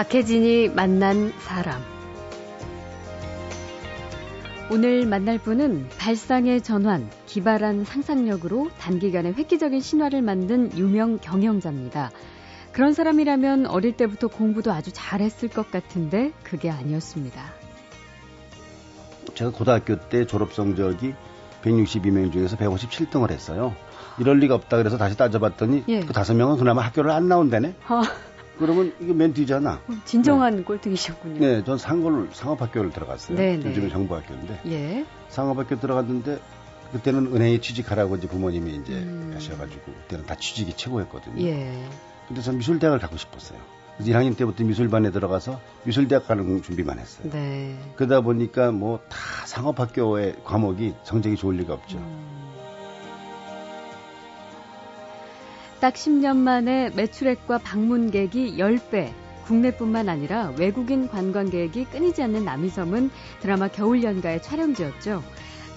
[0.00, 1.78] 박혜진이 만난 사람.
[4.70, 12.12] 오늘 만날 분은 발상의 전환, 기발한 상상력으로 단기간에 획기적인 신화를 만든 유명 경영자입니다.
[12.72, 17.52] 그런 사람이라면 어릴 때부터 공부도 아주 잘했을 것 같은데 그게 아니었습니다.
[19.34, 21.12] 제가 고등학교 때 졸업 성적이
[21.62, 23.76] 162명 중에서 157등을 했어요.
[24.18, 26.00] 이럴 리가 없다 그래서 다시 따져봤더니 예.
[26.00, 27.74] 그 다섯 명은 그나마 학교를 안 나온다네.
[27.86, 28.02] 아,
[28.60, 29.80] 그러면 이게 맨 뒤잖아.
[30.04, 31.40] 진정한 꼴등이셨군요.
[31.40, 33.36] 네, 전 상골 상업학교를 들어갔어요.
[33.36, 33.68] 네, 네.
[33.70, 35.06] 요즘은 정보학교인데 예.
[35.30, 36.38] 상업학교 들어갔는데
[36.92, 39.32] 그때는 은행에 취직하라고 이제 부모님이 이제 음.
[39.34, 41.42] 하셔가지고 그때는 다 취직이 최고였거든요.
[41.46, 41.72] 예.
[42.28, 43.58] 근데 전 미술대학을 가고 싶었어요.
[43.96, 47.28] 그래서 1학년 때부터 미술반에 들어가서 미술대학 가는 준비만 했어요.
[47.32, 47.76] 네.
[47.96, 51.98] 그러다 보니까 뭐 다 상업학교의 과목이 성적이 좋을 리가 없죠.
[51.98, 52.49] 음.
[55.80, 59.12] 딱 10년 만에 매출액과 방문객이 10배,
[59.46, 65.22] 국내뿐만 아니라 외국인 관광객이 끊이지 않는 남이섬은 드라마 겨울연가의 촬영지였죠.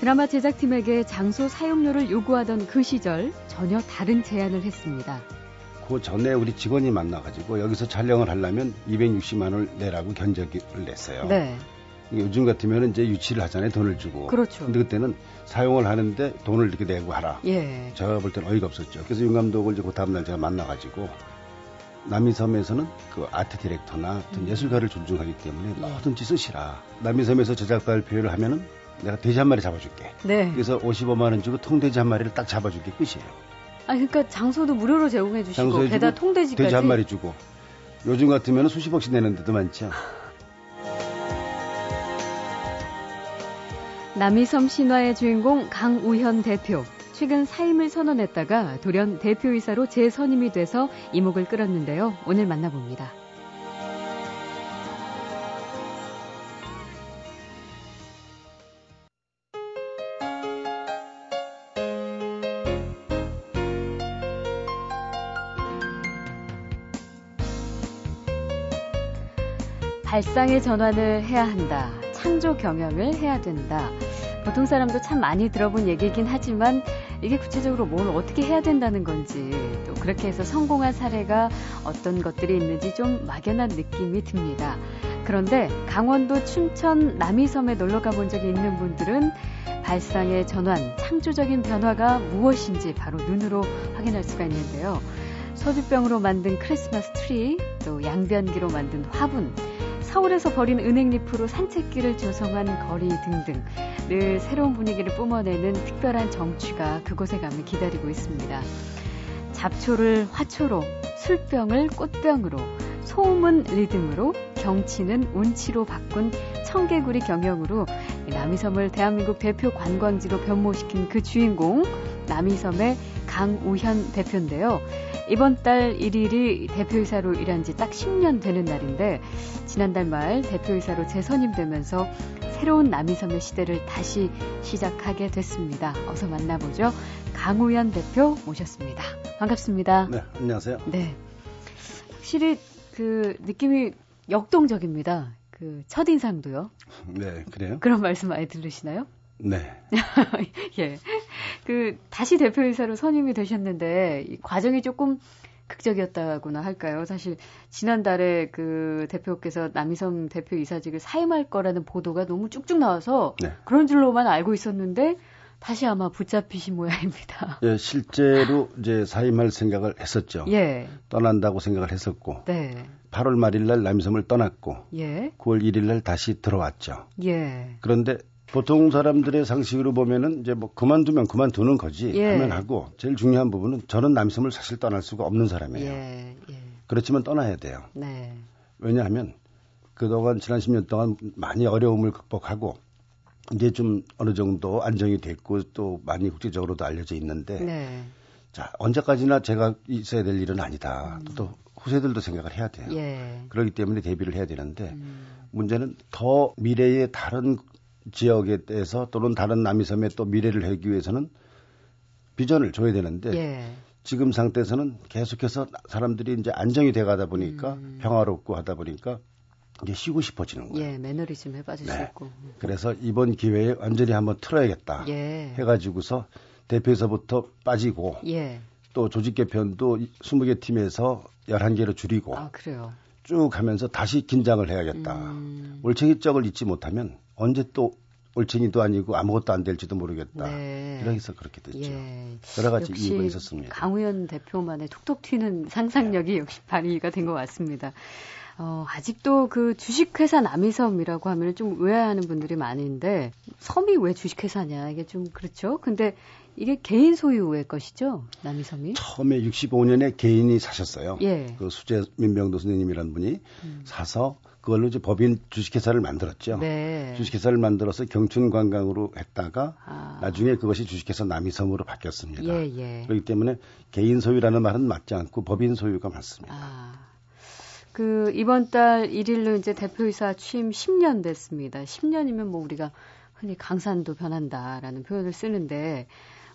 [0.02, 5.22] 드라마 제작팀에게 장소 사용료를 요구하던 그 시절 전혀 다른 제안을 했습니다.
[5.88, 11.26] 그 전에 우리 직원이 만나가지고 여기서 촬영을 하려면 260만 원을 내라고 견적을 냈어요.
[11.30, 11.56] 네.
[12.14, 13.70] 요즘 같으면 이제 유치를 하잖아요.
[13.72, 14.28] 돈을 주고.
[14.28, 14.66] 그렇죠.
[14.66, 17.40] 근데 그때는 사용을 하는데 돈을 이렇게 내고 하라.
[17.46, 17.92] 예.
[17.96, 19.04] 제가 볼 때는 어이가 없었죠.
[19.06, 21.10] 그래서 윤 감독을 이제 그 다음날 제가 만나가지고
[22.06, 24.24] 남이섬에서는 그 아트 디렉터나 음.
[24.28, 26.82] 어떤 예술가를 존중하기 때문에 뭐든지 쓰시라.
[27.02, 28.66] 남이섬에서 제작 발표를 하면은
[29.02, 30.12] 내가 돼지 한 마리 잡아줄게.
[30.24, 30.52] 네.
[30.52, 33.28] 그래서 55만 원 주고 통돼지 한 마리를 딱 잡아줄게 끝이에요.
[33.88, 37.34] 아 그러니까 장소도 무료로 제공해 주시고 주고 통돼지까지 돼지 한 마리 주고
[38.06, 39.90] 요즘 같으면 수십억씩 내는 데도 많죠.
[44.16, 46.84] 남이섬 신화의 주인공 강우현 대표.
[47.14, 52.14] 최근 사임을 선언했다가 돌연 대표이사로 재선임이 돼서 이목을 끌었는데요.
[52.28, 53.12] 오늘 만나봅니다.
[70.04, 72.03] 발상의 전환을 해야 한다.
[72.24, 73.92] 창조 경영을 해야 된다.
[74.46, 76.82] 보통 사람도 참 많이 들어본 얘기이긴 하지만
[77.22, 79.52] 이게 구체적으로 뭘 어떻게 해야 된다는 건지
[79.86, 81.50] 또 그렇게 해서 성공한 사례가
[81.84, 84.78] 어떤 것들이 있는지 좀 막연한 느낌이 듭니다.
[85.26, 89.30] 그런데 강원도 춘천 남이섬에 놀러 가본 적이 있는 분들은
[89.84, 93.64] 발상의 전환, 창조적인 변화가 무엇인지 바로 눈으로
[93.96, 95.02] 확인할 수가 있는데요.
[95.56, 99.54] 소주병으로 만든 크리스마스 트리, 또 양변기로 만든 화분,
[100.14, 103.66] 서울에서 버린 은행잎으로 산책길을 조성한 거리 등등
[104.08, 108.62] 늘 새로운 분위기를 뿜어내는 특별한 정취가 그곳에 가면 기다리고 있습니다.
[109.54, 110.84] 잡초를 화초로,
[111.18, 112.60] 술병을 꽃병으로,
[113.06, 116.32] 소음은 리듬으로, 경치는 운치로 바꾼
[116.64, 117.88] 청개구리 경영으로
[118.28, 121.82] 남이섬을 대한민국 대표 관광지로 변모시킨 그 주인공
[122.28, 122.98] 남이섬의
[123.38, 124.80] 강우현 대표인데요.
[125.28, 129.22] 이번 달 1일이 대표이사로 일한 지 딱 10년 되는 날인데
[129.66, 132.08] 지난달 말 대표이사로 재선임되면서
[132.60, 134.30] 새로운 남이섬의 시대를 다시
[134.62, 135.96] 시작하게 됐습니다.
[136.08, 136.92] 어서 만나보죠.
[137.34, 139.02] 강우현 대표 모셨습니다.
[139.40, 140.10] 반갑습니다.
[140.12, 140.78] 네, 안녕하세요.
[140.92, 141.16] 네.
[142.12, 142.60] 확실히
[142.94, 143.94] 그 느낌이
[144.30, 145.32] 역동적입니다.
[145.50, 146.70] 그 첫인상도요.
[147.08, 147.78] 네, 그래요?
[147.80, 149.08] 그런 말씀 많이 들으시나요?
[149.40, 149.58] 네.
[150.80, 150.98] 예.
[151.66, 155.20] 그 다시 대표이사로 선임이 되셨는데 이 과정이 조금
[155.68, 157.06] 극적이었다고나 할까요?
[157.06, 157.38] 사실
[157.70, 163.52] 지난달에 그 대표께서 남이섬 대표 이사직을 사임할 거라는 보도가 너무 쭉쭉 나와서 네.
[163.66, 165.18] 그런 줄로만 알고 있었는데
[165.60, 167.60] 다시 아마 붙잡히신 모양입니다.
[167.64, 170.46] 예, 실제로 이제 사임할 생각을 했었죠.
[170.50, 170.90] 예.
[171.08, 172.86] 떠난다고 생각을 했었고 네.
[173.12, 175.32] 8월 말일 날 남섬을 떠났고 예.
[175.38, 177.08] 9월 1일 날 다시 들어왔죠.
[177.24, 177.78] 예.
[177.80, 178.18] 그런데
[178.54, 182.34] 보통 사람들의 상식으로 보면은 이제 뭐 그만두면 그만두는 거지 예.
[182.34, 185.92] 하면 하고 제일 중요한 부분은 저는 남섬을 사실 떠날 수가 없는 사람이에요.
[185.92, 186.38] 예.
[186.52, 186.56] 예.
[186.86, 187.82] 그렇지만 떠나야 돼요.
[187.94, 188.32] 네.
[188.78, 189.34] 왜냐하면
[189.96, 192.78] 그동안 지난 10년 동안 많이 어려움을 극복하고
[193.54, 198.04] 이제 좀 어느 정도 안정이 됐고 또 많이 국제적으로도 알려져 있는데 네.
[198.52, 201.20] 자 언제까지나 제가 있어야 될 일은 아니다.
[201.36, 201.50] 또
[201.80, 202.88] 후세들도 생각을 해야 돼요.
[202.92, 203.46] 예.
[203.50, 205.26] 그렇기 때문에 대비를 해야 되는데 음.
[205.50, 207.58] 문제는 더 미래의 다른
[208.12, 211.30] 지역에 대해서 또는 다른 남이섬에 또 미래를 하기 위해서는
[212.36, 213.74] 비전을 줘야 되는데 예.
[214.04, 218.00] 지금 상태에서는 계속해서 사람들이 이제 안정이 돼 가다 보니까 음.
[218.02, 219.20] 평화롭고 하다 보니까
[219.84, 220.86] 이제 쉬고 싶어지는 거예요.
[220.86, 222.30] 예, 매너리즘에 빠지셨고.
[222.60, 225.54] 그래서 이번 기회에 완전히 한번 틀어야겠다 예.
[225.58, 226.28] 해가지고서
[226.68, 228.60] 대표에서부터 빠지고 예.
[228.94, 232.52] 또 조직 개편도 20개 팀에서 11개로 줄이고 아.
[233.24, 235.16] 쭉 하면서 다시 긴장을 해야겠다.
[235.16, 235.80] 음.
[235.82, 237.94] 올챙이 적을 잊지 못하면 언제 또
[238.36, 240.48] 올챙이도 아니고 아무것도 안 될지도 모르겠다.
[240.50, 241.02] 네.
[241.04, 241.80] 그래서 그렇게 됐죠.
[241.92, 242.38] 예.
[242.58, 243.70] 여러 가지 이유가 있었습니다.
[243.76, 247.94] 강우현 대표만의 톡톡 튀는 상상력이 역시 발휘가 된 것 같습니다.
[248.58, 255.28] 어, 아직도 그 주식회사 남이섬이라고 하면 좀 의아해하는 분들이 많은데 섬이 왜 주식회사냐 이게 좀
[255.32, 255.78] 그렇죠.
[255.80, 256.16] 근데
[256.56, 258.94] 이게 개인 소유의 것이죠, 남이섬이?
[258.96, 261.18] 처음에 65년에 개인이 사셨어요.
[261.22, 261.56] 예.
[261.58, 263.82] 그 수재 민병도 선생님이라는 분이 음.
[263.86, 266.58] 사서 그걸로 이제 법인 주식회사를 만들었죠.
[266.58, 267.14] 네.
[267.18, 270.20] 주식회사를 만들어서 경춘 관광으로 했다가 아.
[270.22, 272.46] 나중에 그것이 주식회사 남이섬으로 바뀌었습니다.
[272.46, 273.04] 예, 예.
[273.06, 273.58] 그렇기 때문에
[273.92, 276.56] 개인 소유라는 말은 맞지 않고 법인 소유가 맞습니다.
[276.58, 276.94] 아.
[277.92, 281.84] 그 이번 달 1일로 이제 대표이사 취임 10년 됐습니다.
[281.84, 282.92] 10년이면 뭐 우리가
[283.34, 286.08] 흔히 강산도 변한다라는 표현을 쓰는데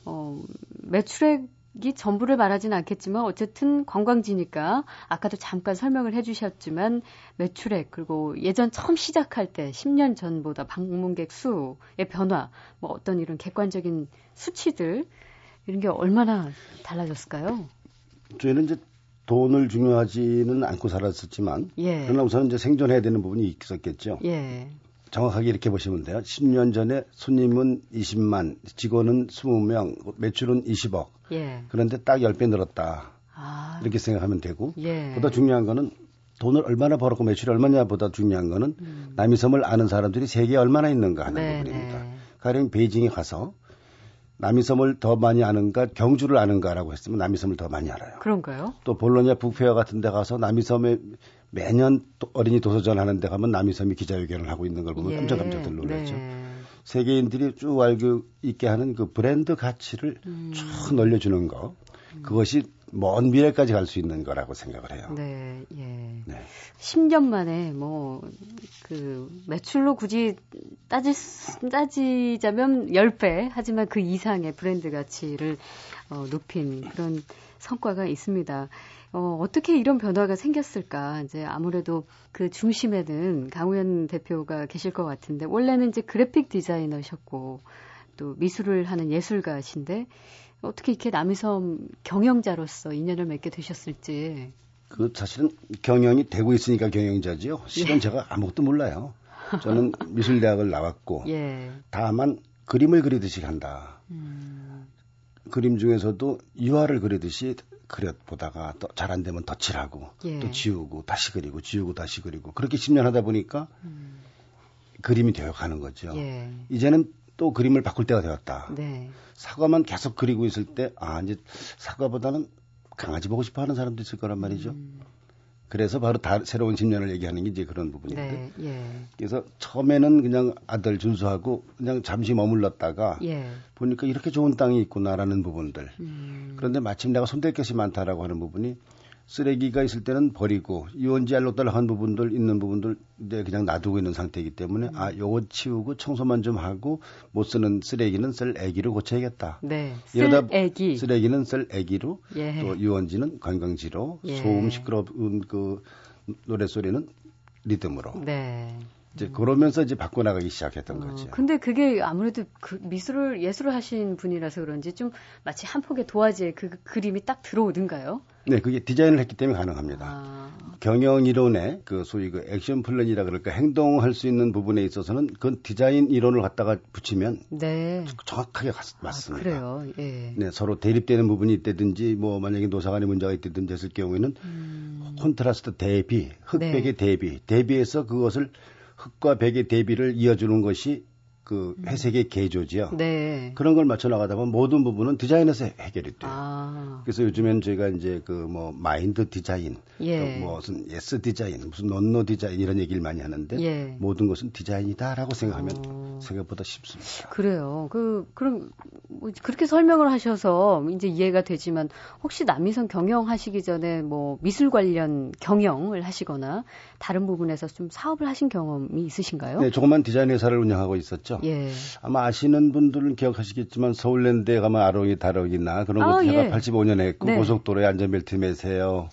[0.07, 0.43] 어,
[0.83, 1.43] 매출액
[1.85, 7.03] 이 전부를 말하지는 않겠지만 어쨌든 관광지니까 아까도 잠깐 설명을 해주셨지만
[7.37, 14.09] 매출액 그리고 예전 처음 시작할 때 10년 전보다 방문객 수의 변화 뭐 어떤 이런 객관적인
[14.35, 15.07] 수치들
[15.67, 16.51] 이런 게 얼마나
[16.83, 17.69] 달라졌을까요?
[18.41, 18.77] 저희는 이제
[19.27, 22.07] 돈을 중요하지는 않고 살았었지만 예.
[22.07, 24.19] 그러나 우선 이제 생존해야 되는 부분이 있었겠죠.
[24.25, 24.69] 예.
[25.11, 26.19] 정확하게 이렇게 보시면 돼요.
[26.19, 31.07] 10년 전에 손님은 20만, 직원은 20명, 매출은 20억.
[31.33, 31.65] 예.
[31.69, 33.13] 그런데 딱 10배 늘었다.
[33.35, 33.79] 아.
[33.83, 35.13] 이렇게 생각하면 되고 예.
[35.15, 35.91] 보다 중요한 거는
[36.41, 39.13] 돈을 얼마나 벌었고 매출이 얼마냐 보다 중요한 거는 음.
[39.17, 42.03] 남이섬을 아는 사람들이 세계에 얼마나 있는가 하는 네, 부분입니다.
[42.03, 42.15] 네.
[42.39, 43.55] 가령 베이징에 가서
[44.39, 48.19] 남이섬을 더 많이 아는가 경주를 아는가라고 했으면 남이섬을 더 많이 알아요.
[48.21, 48.75] 그런가요?
[48.85, 50.99] 또 볼로냐 북페어 같은 데 가서 남이섬에
[51.51, 52.05] 매년
[52.35, 55.17] 어린이 도서전 하는 데 가면 남이섬이 기자회견을 하고 있는 걸 보면 예.
[55.17, 56.15] 깜짝깜짝 놀랐죠.
[56.15, 56.49] 네.
[56.85, 60.53] 세계인들이 쭉 알고 있게 하는 그 브랜드 가치를 음.
[60.55, 61.75] 쭉 늘려주는 거.
[62.23, 65.13] 그것이 먼 미래까지 갈 수 있는 거라고 생각을 해요.
[65.15, 66.23] 네, 예.
[66.25, 66.43] 네.
[66.79, 68.23] 10년 만에 뭐,
[68.85, 70.37] 그, 매출로 굳이
[70.89, 71.13] 따지,
[71.71, 75.59] 따지자면 10배, 하지만 그 이상의 브랜드 가치를
[76.11, 77.23] 어, 높인 그런
[77.59, 78.69] 성과가 있습니다.
[79.13, 81.23] 어, 어떻게 이런 변화가 생겼을까?
[81.23, 87.61] 이제 아무래도 그 중심에는 강우현 대표가 계실 것 같은데, 원래는 이제 그래픽 디자이너셨고,
[88.17, 90.07] 또 미술을 하는 예술가신데,
[90.61, 94.53] 어떻게 이렇게 남이섬 경영자로서 인연을 맺게 되셨을지.
[94.89, 95.51] 그 사실은
[95.83, 97.63] 경영이 되고 있으니까 경영자지요.
[97.67, 98.01] 실은 예.
[98.01, 99.15] 제가 아무것도 몰라요.
[99.63, 101.71] 저는 미술대학을 나왔고, 예.
[101.91, 104.01] 다만 그림을 그리듯이 한다.
[104.11, 104.87] 음.
[105.51, 107.55] 그림 중에서도 유화를 그리듯이
[107.89, 110.39] 그려 보다가 또 잘 안 되면 덧칠하고 예.
[110.41, 114.21] 또 지우고 다시 그리고 지우고 다시 그리고 그렇게 10년 하다 보니까 음.
[115.03, 116.13] 그림이 되어 가는 거죠.
[116.17, 116.51] 예.
[116.69, 118.69] 이제는 또 그림을 바꿀 때가 되었다.
[118.77, 119.11] 네.
[119.35, 121.37] 사과만 계속 그리고 있을 때 아 이제
[121.79, 122.49] 사과보다는
[122.97, 124.71] 강아지 보고 싶어 하는 사람도 있을 거란 말이죠.
[124.71, 125.01] 음.
[125.69, 128.23] 그래서 바로 다 새로운 10년을 얘기하는 게 이제 그런 부분인데.
[128.23, 128.83] 네, 예.
[129.17, 133.47] 그래서 처음에는 그냥 아들 준수하고 그냥 잠시 머물렀다가 예.
[133.75, 135.91] 보니까 이렇게 좋은 땅이 있구나라는 부분들.
[136.01, 136.55] 음.
[136.57, 138.77] 그런데 마침 내가 손댈 것이 많다라고 하는 부분이
[139.29, 144.87] 쓰레기가 있을 때는 버리고 유원지 알록달록한 부분들 있는 부분들 이제 그냥 놔두고 있는 상태이기 때문에
[144.89, 144.97] 음.
[144.97, 149.61] 아 요거 치우고 청소만 좀 하고 못 쓰는 쓰레기는 쓸 애기로 고쳐야겠다.
[149.63, 149.93] 네.
[150.15, 150.97] 이러다 애기.
[150.97, 152.59] 쓰레기는 쓸 애기로 예.
[152.61, 154.37] 또 유원지는 관광지로 예.
[154.37, 155.83] 소음 시끄러운 그
[156.47, 157.07] 노래 소리는
[157.65, 158.15] 리듬으로.
[158.25, 158.79] 네.
[159.19, 159.33] 이제 음.
[159.33, 161.29] 그러면서 이제 바꿔나가기 시작했던 어, 거죠.
[161.31, 165.11] 근데 그게 아무래도 그 미술을 예술을 하신 분이라서 그런지 좀
[165.43, 168.23] 마치 한 폭의 도화지에 그 그림이 딱 들어오든가요?
[168.47, 170.07] 네, 그게 디자인을 했기 때문에 가능합니다.
[170.07, 170.51] 아.
[170.81, 176.09] 경영 이론의 그 소위 그 액션 플랜이라 그럴까 행동할 수 있는 부분에 있어서는 그건 디자인
[176.09, 178.05] 이론을 갖다가 붙이면 네.
[178.25, 179.43] 정확하게 가, 아, 맞습니다.
[179.43, 179.85] 그래요.
[179.99, 180.35] 예.
[180.37, 185.17] 네, 서로 대립되는 부분이 있다든지 뭐 만약에 노사간에 문제가 있다든지 했을 경우에는 음.
[185.21, 186.93] 콘트라스트 대비, 흑백의 네.
[186.93, 188.51] 대비, 대비해서 그것을
[189.09, 191.07] 흑과 백의 대비를 이어주는 것이
[191.49, 191.85] 그 음.
[191.87, 192.91] 회색의 계조지요.
[192.97, 193.53] 네.
[193.55, 196.31] 그런 걸 맞춰 나가다 보면 모든 부분은 디자인에서 해결이 돼요.
[196.31, 197.01] 아.
[197.05, 200.39] 그래서 요즘엔 저희가 이제 그 뭐 마인드 디자인, 예.
[200.39, 203.97] 뭐 무슨 yes 디자인, 무슨 no no 디자인 이런 얘기를 많이 하는데 예.
[203.99, 206.19] 모든 것은 디자인이다라고 생각하면 어.
[206.23, 207.29] 생각보다 쉽습니다.
[207.31, 207.89] 그래요.
[207.91, 208.71] 그 그럼
[209.09, 211.89] 뭐 그렇게 설명을 하셔서 이제 이해가 되지만
[212.23, 216.65] 혹시 남이섬 경영하시기 전에 뭐 미술 관련 경영을 하시거나
[216.99, 219.61] 다른 부분에서 좀 사업을 하신 경험이 있으신가요?
[219.61, 221.38] 네, 조그만 디자인 회사를 운영하고 있었죠.
[221.45, 221.71] 예.
[222.03, 226.51] 아마 아시는 분들은 기억하시겠지만 서울랜드에 가면 아롱이 다롱이나 그런 아, 거 제가 예.
[226.51, 227.37] 85년에 했고 네.
[227.37, 229.09] 고속도로에 안전벨트 매세요.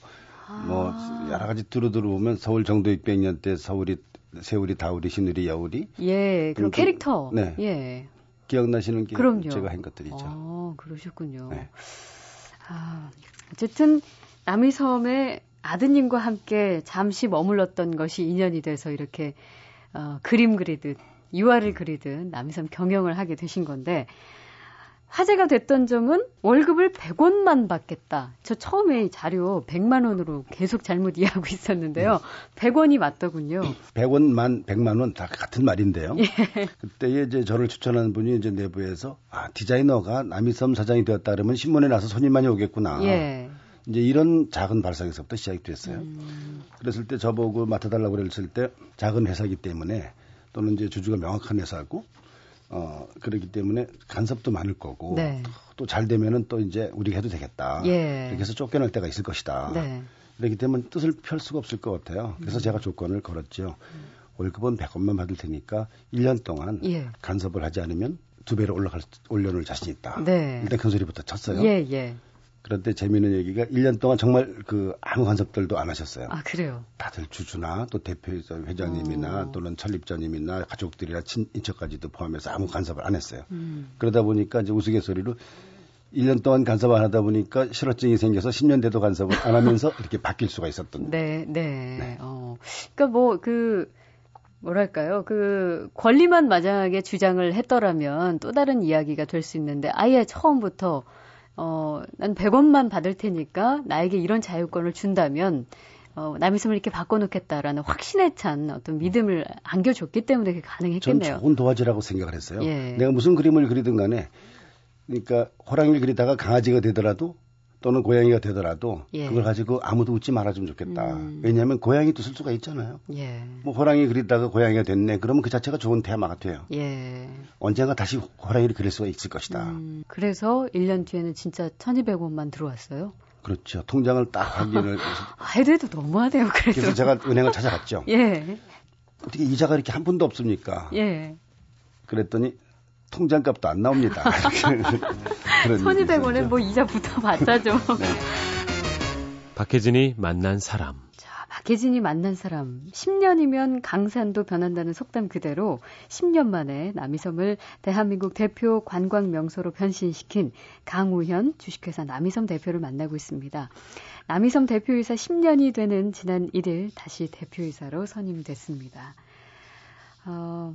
[0.47, 0.65] 아.
[0.67, 0.93] 뭐
[1.31, 3.97] 여러 가지 두루두루 보면 서울 정도 600년 때 서울이
[4.41, 8.07] 세월이 다우리 신우리 여우리 예 그런 캐릭터 네 예.
[8.47, 9.49] 기억나시는 게 그럼요.
[9.49, 10.17] 제가 한 것들이죠.
[10.21, 11.49] 아 그러셨군요.
[11.51, 11.69] 네.
[12.67, 13.09] 아
[13.53, 14.01] 어쨌든
[14.45, 19.33] 남이섬에 아드님과 함께 잠시 머물렀던 것이 인연이 돼서 이렇게
[19.93, 20.97] 어, 그림 그리듯
[21.35, 24.07] 유화를 그리듯 남이섬 경영을 하게 되신 건데
[25.07, 28.33] 화제가 됐던 점은 월급을 100원만 받겠다.
[28.43, 32.19] 저 처음에 자료 100만 원으로 계속 잘못 이해하고 있었는데요.
[32.55, 33.61] 100원이 맞더군요.
[33.93, 36.17] 100원만 100만 원 다 같은 말인데요.
[36.19, 36.25] 예.
[36.81, 42.07] 그때 이제 저를 추천하는 분이 이제 내부에서 아, 디자이너가 남이섬 사장이 되었다 그러면 신문에 나서
[42.07, 43.01] 손님 많이 오겠구나.
[43.03, 43.49] 예.
[43.87, 45.97] 이제 이런 작은 발상에서부터 시작이 됐어요.
[45.99, 46.63] 음.
[46.79, 50.11] 그랬을 때 저보고 맡아달라고 그랬을 때 작은 회사이기 때문에
[50.55, 52.05] 또는 이제 주주가 명확한 회사고
[52.69, 55.43] 어, 그렇기 때문에 간섭도 많을 거고 네.
[55.75, 57.81] 또잘 되면은 또 이제 우리가 해도 되겠다.
[57.85, 58.27] 예.
[58.29, 59.71] 이렇게 해서 쫓겨날 때가 있을 것이다.
[59.73, 60.01] 네.
[60.37, 62.37] 그렇기 때문에 뜻을 펼 수가 없을 것 같아요.
[62.39, 62.61] 그래서 음.
[62.61, 63.75] 제가 조건을 걸었죠.
[63.95, 64.05] 음.
[64.37, 67.09] 월급은 100원만 받을 테니까 1년 동안 예.
[67.21, 70.23] 간섭을 하지 않으면 두 배로 올라갈 올려놓을 자신이 있다.
[70.23, 70.61] 네.
[70.63, 71.65] 일단 큰 소리부터 쳤어요.
[71.65, 72.15] 예, 예.
[72.65, 76.29] 그런데 재미있는 얘기가 1년 동안 정말 그 아무 간섭들도 안 하셨어요.
[76.31, 76.83] 아, 그래요?
[76.97, 79.51] 다들 주주나 또 대표이사 회장님이나 어.
[79.51, 83.43] 또는 천립자님이나 가족들이나 친 인척까지도 포함해서 아무 간섭을 안 했어요.
[83.51, 83.91] 음.
[83.99, 85.35] 그러다 보니까 이제 우스갯소리로
[86.15, 90.49] 1년 동안 간섭 안 하다 보니까 실어증이 생겨서 10년 돼도 간섭을 안 하면서 이렇게 바뀔
[90.49, 91.11] 수가 있었던.
[91.11, 91.97] 네, 네.
[91.99, 92.17] 네.
[92.19, 92.57] 어.
[92.95, 93.93] 그러니까 뭐 그
[94.59, 95.23] 뭐랄까요?
[95.23, 101.03] 그 권리만 마장하게 주장을 했더라면 또 다른 이야기가 될 수 있는데 아예 처음부터
[101.57, 105.65] 어, 난 100원만 받을 테니까 나에게 이런 자유권을 준다면
[106.15, 111.31] 어, 남이섬을 이렇게 바꿔놓겠다라는 확신에 찬 어떤 믿음을 안겨줬기 때문에 그게 가능했겠네요.
[111.31, 112.63] 전 좋은 도화지라고 생각을 했어요.
[112.63, 112.93] 예.
[112.97, 114.29] 내가 무슨 그림을 그리든 간에
[115.07, 117.35] 그러니까 호랑이를 그리다가 강아지가 되더라도
[117.85, 119.27] 또는 고양이가 되더라도 예.
[119.27, 121.13] 그걸 가지고 아무도 웃지 말아주면 좋겠다.
[121.17, 121.41] 음.
[121.43, 122.99] 왜냐하면 고양이 도 쓸 수가 있잖아요.
[123.13, 123.43] 예.
[123.61, 125.19] 뭐 호랑이 그리다가 고양이가 됐네.
[125.19, 126.65] 그러면 그 자체가 좋은 테마가 돼요.
[126.73, 127.29] 예.
[127.59, 129.63] 언젠가 다시 호랑이를 그릴 수가 있을 것이다.
[129.69, 130.03] 음.
[130.07, 133.13] 그래서 1년 뒤에는 진짜 1200원만 들어왔어요.
[133.43, 133.83] 그렇죠.
[133.85, 134.97] 통장을 딱 확인을.
[135.55, 136.49] 해도 너무하네요.
[136.55, 136.81] 그래서.
[136.81, 138.05] 그래서 제가 은행을 찾아갔죠.
[138.09, 138.57] 예.
[139.21, 140.89] 어떻게 이자가 이렇게 한 푼도 없습니까?
[140.95, 141.35] 예.
[142.07, 142.57] 그랬더니
[143.15, 144.23] 통장값도 안 나옵니다.
[145.65, 147.71] 1200원에 뭐 이자부터 받자죠.
[147.97, 148.05] 네.
[149.55, 150.95] 박혜진이 만난 사람.
[151.15, 152.81] 자, 박혜진이 만난 사람.
[152.91, 155.79] 10년이면 강산도 변한다는 속담 그대로
[156.09, 160.51] 10년 만에 남이섬을 대한민국 대표 관광 명소로 변신시킨
[160.83, 163.69] 강우현 주식회사 남이섬 대표를 만나고 있습니다.
[164.27, 169.15] 남이섬 대표이사 10년이 되는 지난 1일 다시 대표이사로 선임됐습니다.
[170.25, 170.73] 어,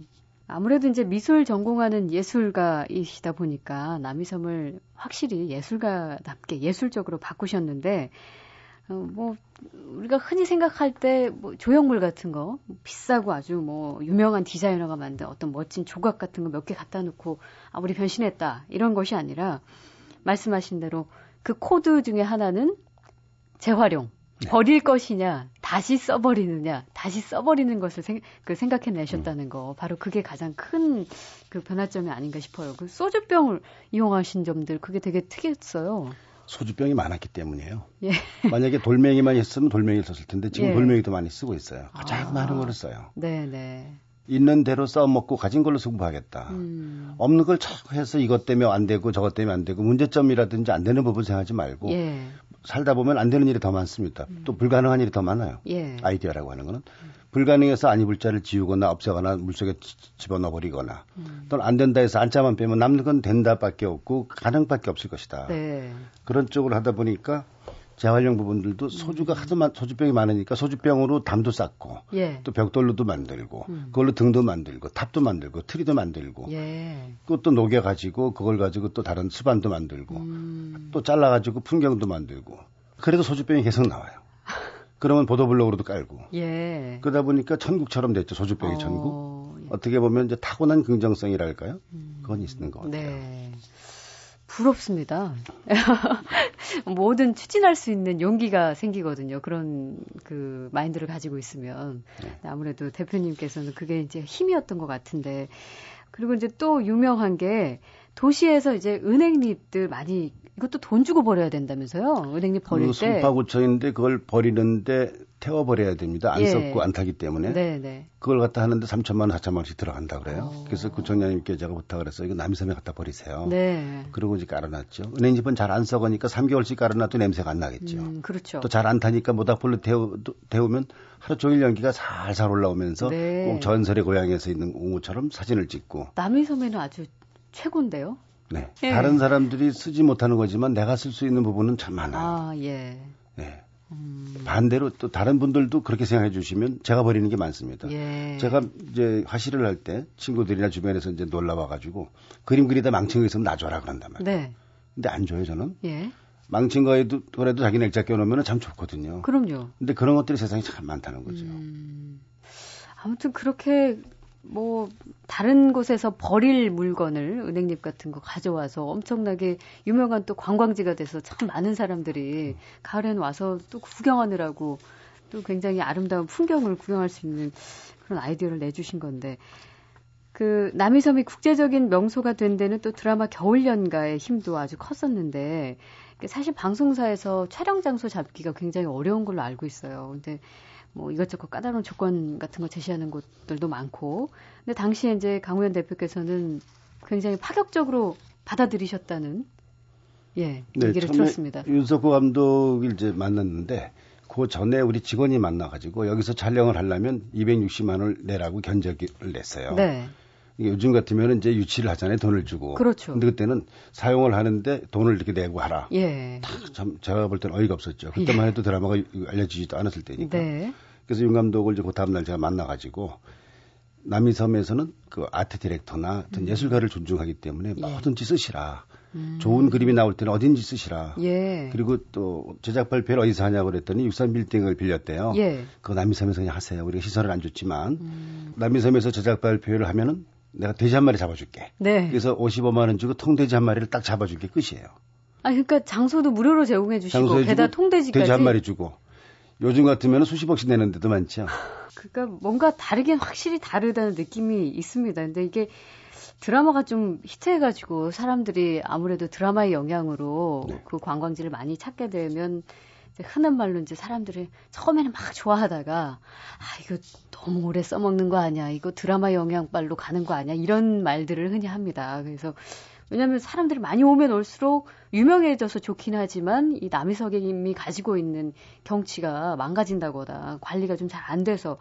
[0.50, 8.10] 아무래도 이제 미술 전공하는 예술가이시다 보니까 남이섬을 확실히 예술가답게 예술적으로 바꾸셨는데
[8.88, 9.36] 어, 뭐
[9.96, 15.52] 우리가 흔히 생각할 때 뭐 조형물 같은 거 비싸고 아주 뭐 유명한 디자이너가 만든 어떤
[15.52, 17.38] 멋진 조각 같은 거 몇 개 갖다 놓고
[17.70, 19.60] 아 우리 변신했다 이런 것이 아니라
[20.24, 21.06] 말씀하신 대로
[21.42, 22.76] 그 코드 중에 하나는
[23.58, 24.19] 재활용 네.
[24.48, 29.74] 버릴 것이냐, 다시 써버리느냐, 다시 써버리는 것을 생, 그 생각해내셨다는 거.
[29.78, 31.06] 바로 그게 가장 큰
[31.50, 32.74] 그 변화점이 아닌가 싶어요.
[32.76, 36.10] 그 소주병을 이용하신 점들, 그게 되게 특이했어요.
[36.46, 37.84] 소주병이 많았기 때문이에요.
[38.04, 38.12] 예.
[38.50, 40.72] 만약에 돌멩이만 있으면 돌멩이를 썼을 텐데 지금 예.
[40.72, 41.88] 돌멩이도 많이 쓰고 있어요.
[41.92, 42.30] 가장 아.
[42.30, 43.10] 많은 거를 써요.
[43.14, 43.92] 네, 네.
[44.30, 46.48] 있는 대로 써먹고 가진 걸로 승부하겠다.
[46.50, 47.14] 음.
[47.18, 51.02] 없는 걸 자꾸 해서 이것 때문에 안 되고 저것 때문에 안 되고 문제점이라든지 안 되는
[51.02, 52.20] 부분 생각하지 말고 예.
[52.64, 54.26] 살다 보면 안 되는 일이 더 많습니다.
[54.30, 54.42] 음.
[54.44, 55.58] 또 불가능한 일이 더 많아요.
[55.66, 55.96] 예.
[56.02, 57.12] 아이디어라고 하는 거는 음.
[57.32, 59.74] 불가능해서 아니 불자를 지우거나 없애거나 물속에
[60.16, 61.46] 집어넣어 버리거나 음.
[61.48, 65.48] 또는 안 된다 해서 안자만 빼면 남는 건 된다밖에 없고 가능밖에 없을 것이다.
[65.48, 65.92] 네.
[66.24, 67.44] 그런 쪽으로 하다 보니까
[68.00, 72.40] 재활용 부분들도 소주가 하도 많, 소주병이 많으니까 소주병으로 담도 쌓고 예.
[72.44, 73.84] 또 벽돌로도 만들고 음.
[73.88, 77.12] 그걸로 등도 만들고 탑도 만들고 트리도 만들고 예.
[77.26, 80.88] 그것도 녹여 가지고 그걸 가지고 또 다른 수반도 만들고 음.
[80.92, 82.58] 또 잘라 가지고 풍경도 만들고
[82.96, 84.12] 그래도 소주병이 계속 나와요.
[84.98, 87.00] 그러면 보도블록으로도 깔고 예.
[87.02, 89.58] 그러다 보니까 천국처럼 됐죠 소주병이 어, 천국.
[89.60, 89.66] 예.
[89.68, 91.78] 어떻게 보면 이제 타고난 긍정성이랄까요?
[91.92, 92.18] 음.
[92.22, 93.10] 그건 있는 것 같아요.
[93.10, 93.52] 네.
[94.50, 95.34] 부럽습니다.
[96.84, 99.40] 뭐든 추진할 수 있는 용기가 생기거든요.
[99.40, 102.02] 그런 그 마인드를 가지고 있으면.
[102.20, 102.30] 네.
[102.42, 105.48] 아무래도 대표님께서는 그게 이제 힘이었던 것 같은데.
[106.10, 107.78] 그리고 이제 또 유명한 게
[108.14, 112.32] 도시에서 이제 은행잎들 많이 이것도 돈 주고 버려야 된다면서요?
[112.34, 112.98] 은행잎 버릴 그 때.
[113.12, 116.34] 송파구청인데 그걸 버리는데 태워 버려야 됩니다.
[116.34, 116.48] 안 예.
[116.48, 117.54] 썩고 안 타기 때문에.
[117.54, 117.78] 네네.
[117.78, 118.06] 네.
[118.18, 120.50] 그걸 갖다 하는데 3천만 원, 4천만 원씩 들어간다 그래요.
[120.52, 120.54] 오.
[120.54, 120.64] 어.
[120.66, 122.26] 그래서 구청장님께 제가 부탁을 했어요.
[122.26, 123.46] 이거 남이섬에 갖다 버리세요.
[123.48, 124.04] 네.
[124.12, 125.14] 그러고 이제 깔아놨죠.
[125.18, 127.96] 은행집은 잘 안 썩으니까 3개월씩 깔아놔도 냄새가 안 나겠죠.
[127.96, 128.60] 음, 그렇죠.
[128.60, 130.18] 또 잘 안 타니까 모닥불로 태우,
[130.50, 130.84] 태우면
[131.20, 133.46] 하루 종일 연기가 살살 올라오면서 네.
[133.46, 136.08] 꼭 전설의 고향에서 있는 옹우처럼 사진을 찍고.
[136.16, 137.06] 남이섬에는 아주
[137.52, 138.16] 최고인데요.
[138.50, 138.68] 네.
[138.82, 138.90] 예.
[138.90, 142.20] 다른 사람들이 쓰지 못하는 거지만 내가 쓸 수 있는 부분은 참 많아요.
[142.50, 143.00] 아, 예.
[143.36, 143.62] 네.
[143.92, 144.34] 음.
[144.44, 147.90] 반대로 또 다른 분들도 그렇게 생각해 주시면 제가 버리는 게 많습니다.
[147.90, 148.38] 예.
[148.40, 152.08] 제가 이제 화실을 할 때 친구들이나 주변에서 이제 놀러 와가지고
[152.44, 154.38] 그림 그리다 망친 거 있으면 놔줘라 그런단 말이에요.
[154.38, 154.54] 네.
[154.94, 155.76] 근데 안 줘요 저는.
[155.84, 156.10] 예.
[156.48, 159.22] 망친 거에도 그래도 자기 액자 껴놓으면 참 좋거든요.
[159.22, 159.68] 그럼요.
[159.78, 161.44] 근데 그런 것들이 세상에 참 많다는 거죠.
[161.44, 162.20] 음.
[163.02, 163.98] 아무튼 그렇게
[164.42, 164.88] 뭐
[165.26, 171.74] 다른 곳에서 버릴 물건을 은행잎 같은 거 가져와서 엄청나게 유명한 또 관광지가 돼서 참 많은
[171.74, 174.78] 사람들이 가을엔 와서 또 구경하느라고
[175.30, 177.52] 또 굉장히 아름다운 풍경을 구경할 수 있는
[178.04, 179.36] 그런 아이디어를 내주신 건데
[180.32, 185.76] 그 남이섬이 국제적인 명소가 된 데는 또 드라마 겨울연가의 힘도 아주 컸었는데
[186.26, 190.08] 사실 방송사에서 촬영 장소 잡기가 굉장히 어려운 걸로 알고 있어요.
[190.12, 190.40] 근데
[190.92, 194.30] 뭐 이것저것 까다로운 조건 같은 거 제시하는 곳들도 많고.
[194.64, 196.60] 근데 당시에 이제 강우현 대표께서는
[197.06, 199.44] 굉장히 파격적으로 받아들이셨다는
[200.36, 201.64] 예, 네, 얘기를 들었습니다.
[201.66, 203.92] 윤석호 감독을 이제 만났는데
[204.28, 209.74] 그 전에 우리 직원이 만나가지고 여기서 촬영을 하려면 260만 원을 내라고 견적을 냈어요.
[209.74, 210.08] 네.
[210.60, 212.18] 요즘 같으면 이제 유치를 하잖아요.
[212.18, 212.74] 돈을 주고.
[212.74, 213.12] 그렇죠.
[213.12, 215.88] 근데 그때는 사용을 하는데 돈을 이렇게 내고 하라.
[215.92, 216.40] 예.
[216.72, 218.10] 참 제가 볼 때는 어이가 없었죠.
[218.12, 218.50] 그때만 예.
[218.50, 218.96] 해도 드라마가
[219.28, 220.38] 알려지지도 않았을 때니까.
[220.38, 220.74] 네.
[221.06, 223.14] 그래서 윤 감독을 이제 그 다음날 제가 만나가지고
[224.02, 226.48] 남이섬에서는 그 아트 디렉터나 어떤 음.
[226.48, 227.80] 예술가를 존중하기 때문에 예.
[227.80, 228.84] 뭐든지 쓰시라.
[229.14, 229.38] 음.
[229.40, 231.16] 좋은 그림이 나올 때는 어딘지 쓰시라.
[231.20, 231.68] 예.
[231.72, 235.32] 그리고 또 제작 발표를 어디서 하냐고 그랬더니 63 빌딩을 빌렸대요.
[235.36, 235.64] 예.
[235.80, 236.84] 그 남이섬에서 그냥 하세요.
[236.84, 238.52] 우리가 시설을 안 줬지만 음.
[238.56, 241.72] 남이섬에서 제작 발표를 하면은 내가 돼지 한 마리 잡아줄게.
[241.78, 242.08] 네.
[242.08, 244.86] 그래서 55만 원 주고 통돼지 한 마리를 딱 잡아줄게 끝이에요.
[245.42, 248.92] 아 그러니까 장소도 무료로 제공해 주시고 게다가 통돼지까지 돼지 한 마리 주고
[249.62, 251.46] 요즘 같으면 수십억씩 내는 데도 많죠.
[251.94, 255.22] 그러니까 뭔가 다르긴 확실히 다르다는 느낌이 있습니다.
[255.22, 255.68] 근데 이게
[256.40, 260.82] 드라마가 좀 히트해가지고 사람들이 아무래도 드라마의 영향으로 네.
[260.84, 262.62] 그 관광지를 많이 찾게 되면
[263.22, 266.96] 흔한 말로 이제 사람들이 처음에는 막 좋아하다가 아 이거
[267.30, 272.22] 너무 오래 써먹는 거 아니야 이거 드라마 영향빨로 가는 거 아니야 이런 말들을 흔히 합니다.
[272.22, 272.54] 그래서
[273.10, 278.52] 왜냐하면 사람들이 많이 오면 올수록 유명해져서 좋긴 하지만 이 남이석임이 가지고 있는
[278.84, 281.78] 경치가 망가진다거나 관리가 좀 잘 안 돼서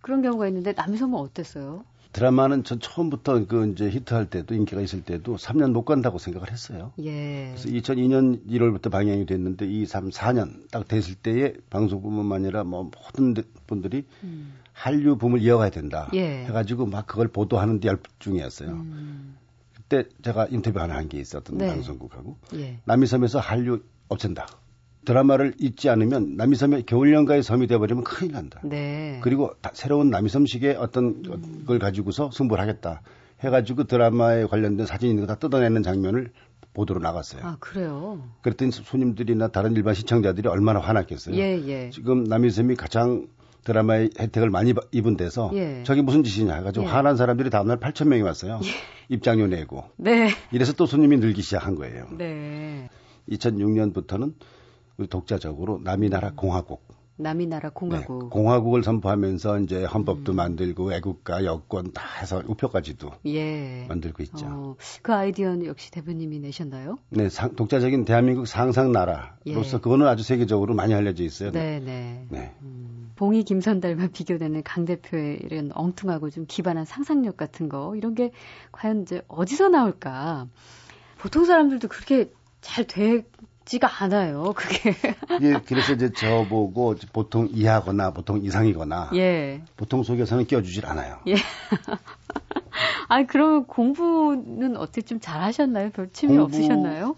[0.00, 1.84] 그런 경우가 있는데 남이섬은 어땠어요?
[2.12, 6.92] 드라마는 전 처음부터 그 이제 히트할 때도 인기가 있을 때도 3년 못 간다고 생각을 했어요.
[7.00, 7.54] 예.
[7.54, 13.34] 그래서 2002년 1월부터 방영이 됐는데 2, 3, 4년 딱 됐을 때에 방송뿐만 아니라 뭐 모든
[13.66, 14.54] 분들이 음.
[14.74, 16.44] 한류 붐을 이어가야 된다 예.
[16.44, 18.70] 해가지고 막 그걸 보도하는 데 열중이었어요.
[18.70, 19.36] 음.
[19.74, 21.68] 그때 제가 인터뷰 하나 한 게 있었던 네.
[21.68, 22.78] 방송국하고 예.
[22.84, 24.46] 남이섬에서 한류 없앤다.
[25.04, 28.60] 드라마를 잊지 않으면 남이섬의 겨울연가의 섬이 되어버리면 큰일 난다.
[28.64, 29.18] 네.
[29.22, 31.64] 그리고 새로운 남이섬식의 어떤 음.
[31.66, 33.02] 걸 가지고서 승부를 하겠다.
[33.40, 36.30] 해가지고 드라마에 관련된 사진 있는 거 다 뜯어내는 장면을
[36.74, 37.42] 보도로 나갔어요.
[37.44, 38.22] 아, 그래요?
[38.42, 41.34] 그랬더니 손님들이나 다른 일반 시청자들이 얼마나 화났겠어요.
[41.36, 41.90] 예, 예.
[41.90, 43.26] 지금 남이섬이 가장
[43.64, 45.82] 드라마의 혜택을 많이 입은 데서 예.
[45.84, 46.90] 저게 무슨 짓이냐 해가지고 예.
[46.90, 48.60] 화난 사람들이 다음날 8천 명이 왔어요.
[48.62, 48.68] 예.
[49.14, 49.84] 입장료 내고.
[49.96, 50.30] 네.
[50.52, 52.06] 이래서 또 손님이 늘기 시작한 거예요.
[52.16, 52.88] 네.
[53.28, 54.34] 2006년부터는 우리
[55.08, 56.36] 독자적으로 남이나라 음.
[56.36, 56.92] 공화국.
[57.16, 58.24] 남이나라 공화국.
[58.24, 60.36] 네, 공화국을 선포하면서 이제 헌법도 음.
[60.36, 63.84] 만들고 애국가 여권 다 해서 우표까지도 예.
[63.88, 64.46] 만들고 있죠.
[64.46, 66.98] 어, 그 아이디어는 역시 대표님이 내셨나요?
[67.10, 69.80] 네, 상, 독자적인 대한민국 상상 나라로서 예.
[69.80, 71.52] 그거는 아주 세계적으로 많이 알려져 있어요.
[71.52, 72.26] 네, 네.
[72.30, 72.54] 네.
[72.62, 78.32] 음, 봉이 김선달과 비교되는 강 대표의 이런 엉뚱하고 좀 기반한 상상력 같은 거 이런 게
[78.72, 80.48] 과연 이제 어디서 나올까?
[81.18, 83.24] 보통 사람들도 그렇게 잘 돼,
[83.64, 84.94] 지가 않아요, 그게.
[85.42, 89.10] 예, 그래서 이제 저보고 보통 이하거나 보통 이상이거나.
[89.14, 89.62] 예.
[89.76, 91.18] 보통 속에서는 끼워주질 않아요.
[91.28, 91.34] 예.
[93.08, 95.90] 아니, 그럼 공부는 어떻게 좀 잘 하셨나요?
[95.90, 97.16] 별 취미 공부, 없으셨나요?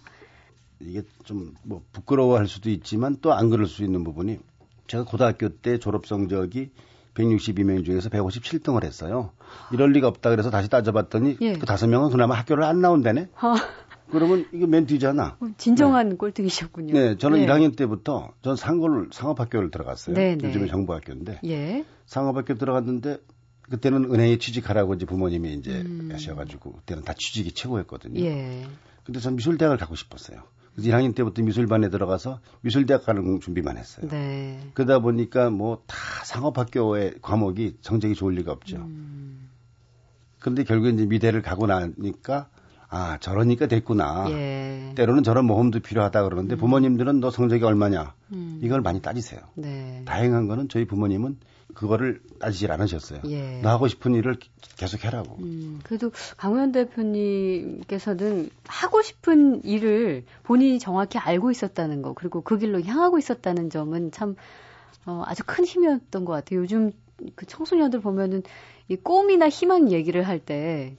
[0.80, 4.38] 이게 좀 뭐 부끄러워할 수도 있지만 또 안 그럴 수 있는 부분이
[4.86, 6.70] 제가 고등학교 때 졸업 성적이
[7.14, 9.30] 162명 중에서 157등을 했어요.
[9.72, 11.52] 이럴 리가 없다 그래서 다시 따져봤더니 예.
[11.54, 13.28] 그 다섯 명은 그나마 학교를 안 나온다네.
[14.14, 14.18] 어.
[14.18, 15.36] 그러면 이거 맨 뒤잖아.
[15.40, 16.16] 어, 진정한 네.
[16.16, 16.92] 꼴등이셨군요.
[16.94, 17.46] 네, 저는 네.
[17.46, 20.14] 1학년 때부터 전 상고를 상업학교를 들어갔어요.
[20.14, 20.48] 네, 네.
[20.48, 21.40] 요즘에 정부학교인데.
[21.44, 21.84] 예.
[22.06, 23.18] 상업학교 들어갔는데
[23.70, 26.10] 그때는 은행에 취직하라고 이제 부모님이 이제 음.
[26.12, 28.20] 하셔가지고 그때는 다 취직이 최고였거든요.
[28.20, 28.66] 예.
[29.04, 30.42] 근데 전 미술대학을 가고 싶었어요.
[30.74, 34.08] 그래서 1학년 때부터 미술반에 들어가서 미술대학 가는 준비만 했어요.
[34.08, 34.60] 네.
[34.74, 38.76] 그러다 보니까 뭐 다 상업학교의 과목이 성적이 좋을 리가 없죠.
[38.76, 39.48] 음.
[40.40, 42.48] 그런데 결국 이제 미대를 가고 나니까
[42.94, 44.26] 아 저러니까 됐구나.
[44.30, 44.92] 예.
[44.94, 46.58] 때로는 저런 모험도 필요하다 그러는데 음.
[46.58, 48.60] 부모님들은 너 성적이 얼마냐 음.
[48.62, 49.40] 이걸 많이 따지세요.
[49.56, 50.02] 네.
[50.04, 51.36] 다행한 거는 저희 부모님은
[51.74, 53.22] 그거를 따지질 않으셨어요.
[53.26, 53.60] 예.
[53.62, 54.36] 너 하고 싶은 일을
[54.76, 55.38] 계속 해라고.
[55.40, 62.80] 음, 그래도 강우현 대표님께서는 하고 싶은 일을 본인이 정확히 알고 있었다는 거, 그리고 그 길로
[62.80, 64.36] 향하고 있었다는 점은 참
[65.04, 66.60] 어, 아주 큰 힘이었던 것 같아요.
[66.60, 66.92] 요즘
[67.34, 68.44] 그 청소년들 보면은
[68.86, 70.94] 이 꿈이나 희망 얘기를 할 때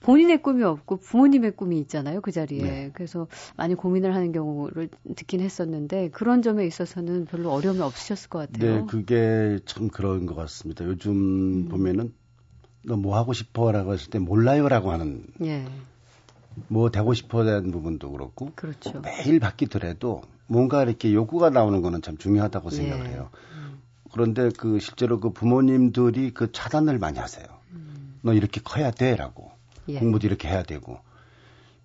[0.00, 2.90] 본인의 꿈이 없고 부모님의 꿈이 있잖아요 그 자리에 네.
[2.92, 8.80] 그래서 많이 고민을 하는 경우를 듣긴 했었는데 그런 점에 있어서는 별로 어려움이 없으셨을 것 같아요.
[8.80, 10.84] 네, 그게 참 그런 것 같습니다.
[10.84, 11.68] 요즘 음.
[11.68, 12.12] 보면은
[12.84, 15.66] 너 뭐 하고 싶어라고 했을 때 몰라요라고 하는 예.
[16.68, 19.00] 뭐 되고 싶어라는 부분도 그렇고 그렇죠.
[19.00, 23.10] 매일 바뀌더라도 뭔가 이렇게 욕구가 나오는 거는 참 중요하다고 생각을 예.
[23.10, 23.30] 해요.
[23.52, 23.78] 음.
[24.12, 27.46] 그런데 그 실제로 그 부모님들이 그 차단을 많이 하세요.
[27.72, 28.18] 음.
[28.22, 29.52] 너 이렇게 커야 돼라고
[29.88, 29.98] 예.
[29.98, 31.00] 공부도 이렇게 해야 되고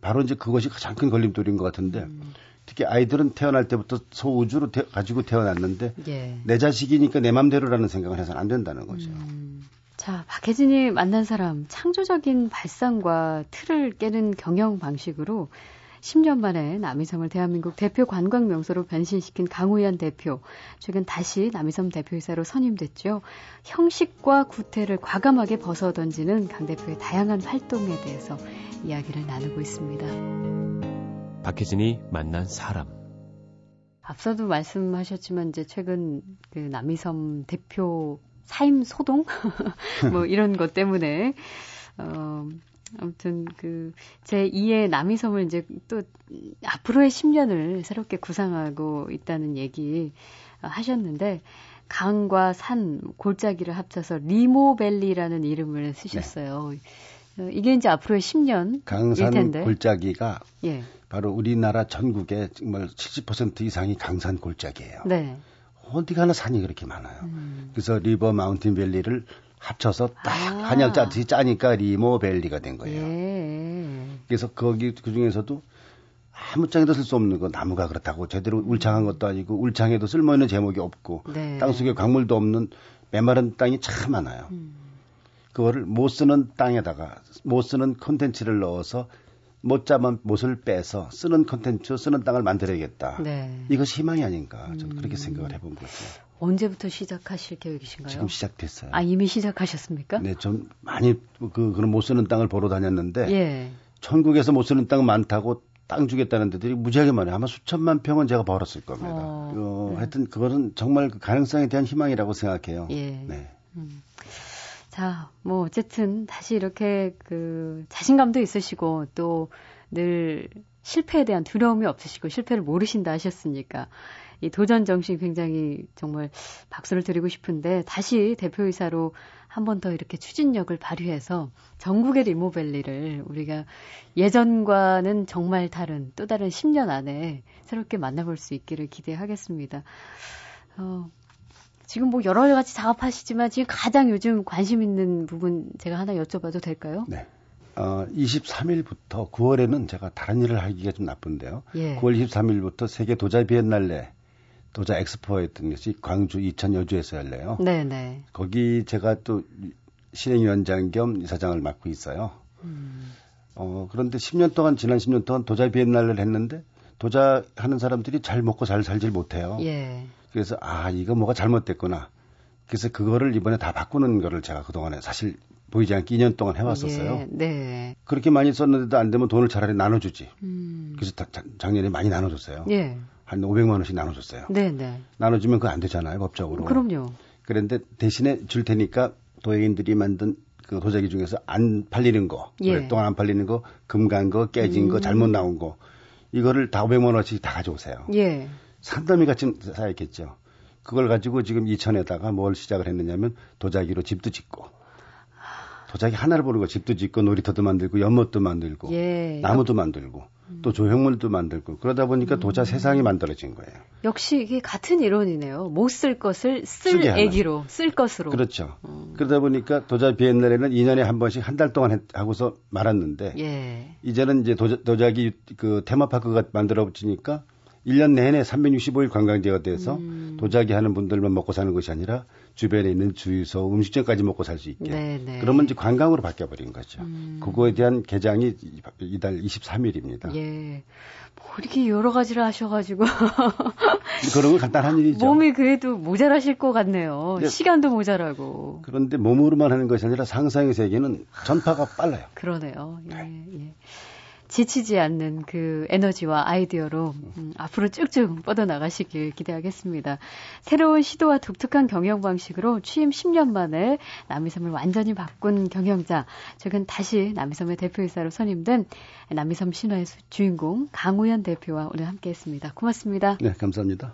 [0.02, 2.34] 바로 이제 그것이 가장 큰 걸림돌인 것 같은데 음.
[2.66, 6.38] 특히 아이들은 태어날 때부터 소우주로 태, 가지고 태어났는데 예.
[6.44, 9.10] 내 자식이니까 내 맘대로라는 생각을 해서는 안 된다는 거죠.
[9.10, 9.64] 음.
[9.98, 15.50] 자, 박혜진이 만난 사람 창조적인 발상과 틀을 깨는 경영 방식으로
[16.04, 20.42] 10년 만에 남이섬을 대한민국 대표 관광 명소로 변신시킨 강우현 대표.
[20.78, 23.22] 최근 다시 남이섬 대표이사로 선임됐죠.
[23.64, 28.38] 형식과 구태를 과감하게 벗어던지는 강 대표의 다양한 활동에 대해서
[28.84, 31.42] 이야기를 나누고 있습니다.
[31.44, 32.90] 박혜진이 만난 사람.
[34.02, 39.24] 앞서도 말씀하셨지만 이제 최근 그 남이섬 대표 사임 소동
[40.12, 41.34] 뭐 이런 것 때문에
[41.98, 42.50] 어
[43.00, 43.92] 아무튼 그
[44.24, 46.02] 제 2의 남이섬을 이제 또
[46.66, 50.12] 앞으로의 10년을 새롭게 구상하고 있다는 얘기
[50.62, 51.42] 하셨는데
[51.90, 56.74] 강과 산 골짜기를 합쳐서 리모밸리라는 이름을 쓰셨어요.
[57.36, 57.50] 네.
[57.52, 59.62] 이게 이제 앞으로의 10년 강산 텐데.
[59.64, 60.84] 골짜기가 예.
[61.10, 65.02] 바로 우리나라 전국의 정말 70% 이상이 강산 골짜기예요.
[65.06, 65.38] 네.
[65.92, 67.20] 어디 가나 산이 그렇게 많아요.
[67.24, 67.70] 음.
[67.74, 69.26] 그래서 리버 마운틴 밸리를
[69.64, 70.64] 합쳐서 딱 아.
[70.70, 73.02] 한약 짜듯이 짜니까 리모밸리가 된 거예요.
[73.02, 74.08] 예.
[74.28, 75.62] 그래서 거기 그 중에서도
[76.54, 80.80] 아무 짝에도 쓸 수 없는 거 나무가 그렇다고 제대로 울창한 것도 아니고 울창해도 쓸모있는 제목이
[80.80, 81.58] 없고 네.
[81.60, 82.70] 땅속에 광물도 없는
[83.12, 84.48] 메마른 땅이 참 많아요.
[84.52, 84.76] 음.
[85.54, 89.08] 그거를 못 쓰는 땅에다가 못 쓰는 콘텐츠를 넣어서
[89.62, 93.22] 못 잡은 못을 빼서 쓰는 콘텐츠 쓰는 땅을 만들어야겠다.
[93.24, 93.66] 네.
[93.70, 94.96] 이것이 희망이 아닌가 저는 음.
[94.98, 95.88] 그렇게 생각을 해본 거죠.
[96.44, 98.12] 언제부터 시작하실 계획이신가요?
[98.12, 98.92] 지금 시작됐어요.
[98.94, 100.20] 아 이미 시작하셨습니까?
[100.20, 103.72] 네, 좀 많이 그 그런 못 쓰는 땅을 보러 다녔는데 예.
[104.02, 107.36] 천국에서 못 쓰는 땅 많다고 땅 주겠다는 데들이 무지하게 많아요.
[107.36, 109.16] 아마 수천만 평은 제가 벌었을 겁니다.
[109.16, 109.98] 어, 어, 네.
[109.98, 112.88] 하여튼 그거는 정말 그 가능성에 대한 희망이라고 생각해요.
[112.92, 113.12] 예.
[113.28, 113.50] 네.
[113.76, 114.02] 음.
[114.90, 119.50] 자, 뭐 어쨌든 다시 이렇게 그 자신감도 있으시고 또
[119.94, 120.48] 늘
[120.82, 123.88] 실패에 대한 두려움이 없으시고 실패를 모르신다 하셨으니까
[124.44, 126.30] 이 도전 정신 굉장히 정말
[126.70, 129.14] 박수를 드리고 싶은데 다시 대표이사로
[129.48, 133.66] 한 번 더 이렇게 추진력을 발휘해서 전국의 리모벨리를 우리가
[134.18, 139.84] 예전과는 정말 다른 또 다른 10년 안에 새롭게 만나볼 수 있기를 기대하겠습니다.
[140.78, 141.08] 어,
[141.86, 147.06] 지금 뭐 여러 가지 작업하시지만 지금 가장 요즘 관심 있는 부분 제가 하나 여쭤봐도 될까요?
[147.08, 147.28] 네.
[147.76, 151.62] 어, 23일부터 9월에는 제가 다른 일을 하기가 좀 나쁜데요.
[151.76, 151.96] 예.
[151.98, 154.12] 9월 23일부터 세계 도자 비엔날레
[154.74, 157.58] 도자 엑스포였던 것이 광주 이천 여주에서 열려요.
[157.60, 158.24] 네네.
[158.34, 159.44] 거기 제가 또
[160.14, 162.32] 실행위원장 겸 이사장을 맡고 있어요.
[162.64, 163.12] 음.
[163.56, 166.64] 어, 그런데 10년 동안, 지난 10년 동안 도자 비엔날레를 했는데
[166.98, 169.58] 도자 하는 사람들이 잘 먹고 잘 살질 못해요.
[169.62, 170.06] 예.
[170.32, 172.10] 그래서 아, 이거 뭐가 잘못됐구나.
[172.68, 175.38] 그래서 그거를 이번에 다 바꾸는 거를 제가 그동안에 사실
[175.70, 177.20] 보이지 않게 2년 동안 해왔었어요.
[177.22, 177.96] 예, 네.
[178.04, 180.30] 그렇게 많이 썼는데도 안 되면 돈을 차라리 나눠주지.
[180.44, 180.94] 음.
[180.96, 181.26] 그래서 다,
[181.58, 182.66] 작년에 많이 나눠줬어요.
[182.70, 182.98] 예.
[183.34, 184.46] 한 500만 원씩 나눠줬어요.
[184.50, 185.02] 네, 네.
[185.18, 186.66] 나눠주면 그거 안 되잖아요, 법적으로.
[186.66, 187.12] 그럼요.
[187.42, 190.36] 그런데 대신에 줄 테니까 도예인들이 만든
[190.68, 192.72] 그 도자기 중에서 안 팔리는 거, 예.
[192.72, 194.90] 오랫동안 안 팔리는 거, 금간 거, 깨진 음.
[194.90, 195.76] 거, 잘못 나온 거,
[196.32, 198.06] 이거를 다 500만 원씩 다 가져오세요.
[198.14, 198.48] 예.
[198.82, 200.36] 산더미 같이 쌓였겠죠.
[200.84, 204.66] 그걸 가지고 지금 이천에다가 뭘 시작을 했느냐면 도자기로 집도 짓고
[205.94, 209.40] 도자기 하나를 보는 거 집도 짓고 놀이터도 만들고 연못도 만들고 예.
[209.44, 210.60] 나무도 만들고 음.
[210.64, 212.66] 또 조형물도 만들고 그러다 보니까 도자 음.
[212.66, 213.72] 세상이 만들어진 거예요.
[214.04, 215.70] 역시 이게 같은 이론이네요.
[215.70, 218.32] 못 쓸 것을 쓸 애기로 쓸 것으로.
[218.32, 218.76] 그렇죠.
[218.88, 219.14] 음.
[219.16, 223.96] 그러다 보니까 도자 비엔날에는 2년에 한 번씩 한 달 동안 했, 하고서 말았는데 예.
[224.02, 227.44] 이제는 이제 도자, 도자기 그 테마파크가 만들어지니까
[227.86, 230.38] 1년 내내 365일 관광지가 돼서 음.
[230.40, 232.26] 도자기 하는 분들만 먹고 사는 것이 아니라
[232.56, 234.90] 주변에 있는 주유소, 음식점까지 먹고 살 수 있게.
[234.90, 235.24] 네네.
[235.26, 235.40] 네.
[235.40, 237.02] 그러면 이제 관광으로 바뀌어 버린 거죠.
[237.02, 237.40] 음.
[237.44, 238.56] 그거에 대한 개장이
[239.00, 240.36] 이달 23일입니다.
[240.36, 240.84] 예.
[241.36, 243.06] 뭐 이렇게 여러 가지를 하셔가지고.
[244.34, 245.26] 그런 건 간단한 일이죠.
[245.26, 247.40] 몸이 그래도 모자라실 것 같네요.
[247.42, 247.48] 네.
[247.48, 248.82] 시간도 모자라고.
[248.84, 252.24] 그런데 몸으로만 하는 것이 아니라 상상의 세계는 전파가 빨라요.
[252.36, 253.00] 그러네요.
[253.12, 253.74] 예, 예.
[254.54, 260.20] 지치지 않는 그 에너지와 아이디어로 음, 앞으로 쭉쭉 뻗어나가시길 기대하겠습니다.
[260.62, 267.78] 새로운 시도와 독특한 경영 방식으로 취임 10년 만에 남이섬을 완전히 바꾼 경영자, 최근 다시 남이섬의
[267.78, 268.86] 대표이사로 선임된
[269.32, 272.74] 남이섬 신화의 주인공 강우현 대표와 오늘 함께했습니다.
[272.76, 273.40] 고맙습니다.
[273.42, 274.14] 네, 감사합니다.